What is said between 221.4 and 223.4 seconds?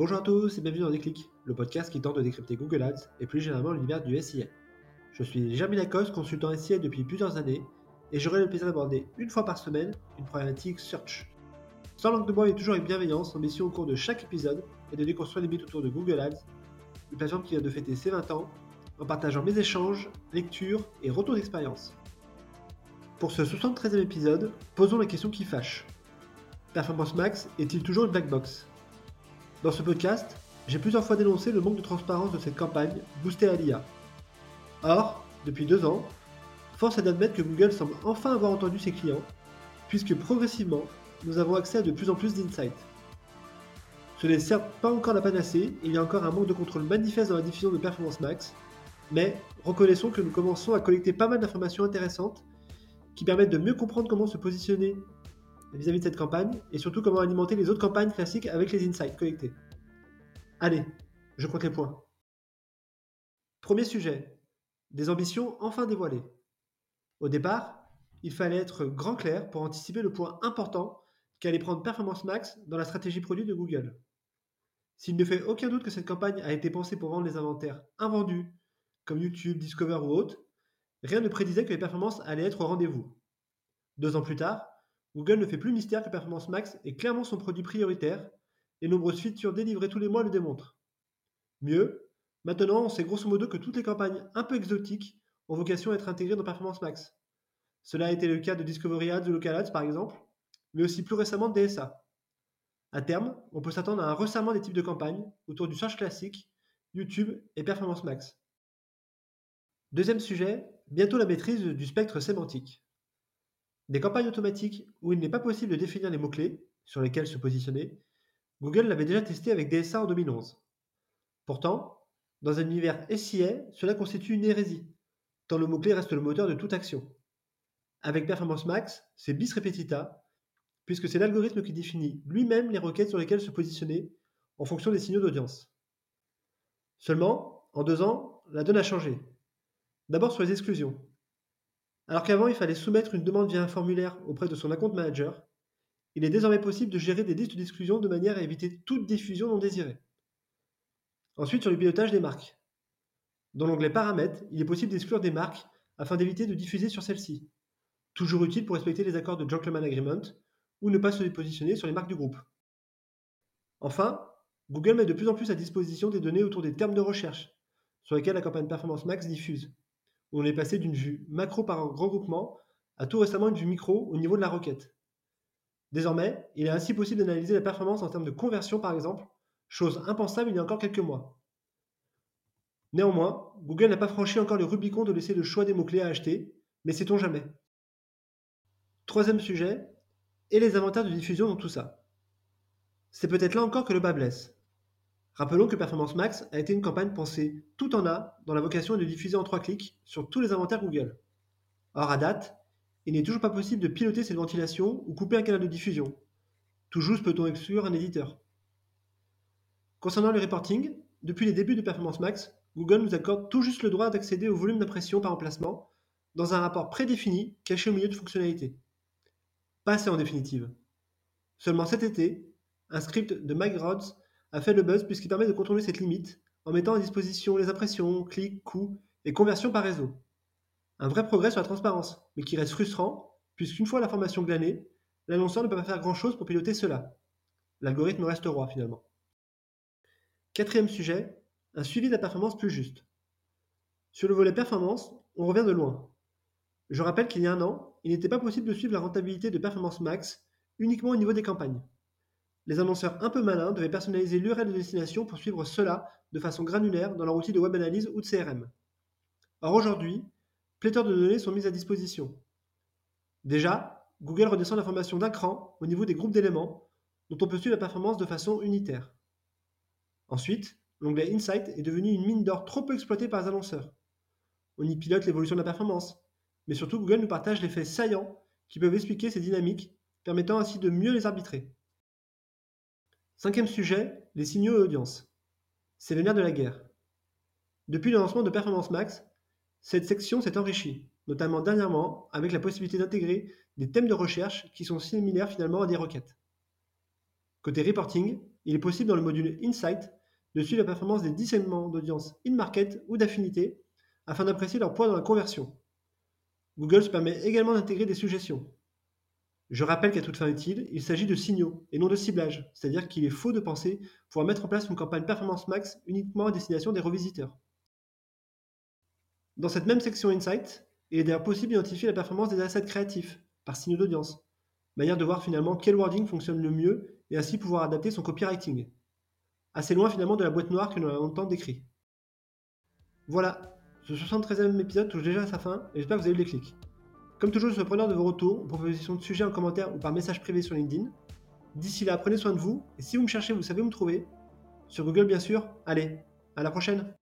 Seulement cet été, un script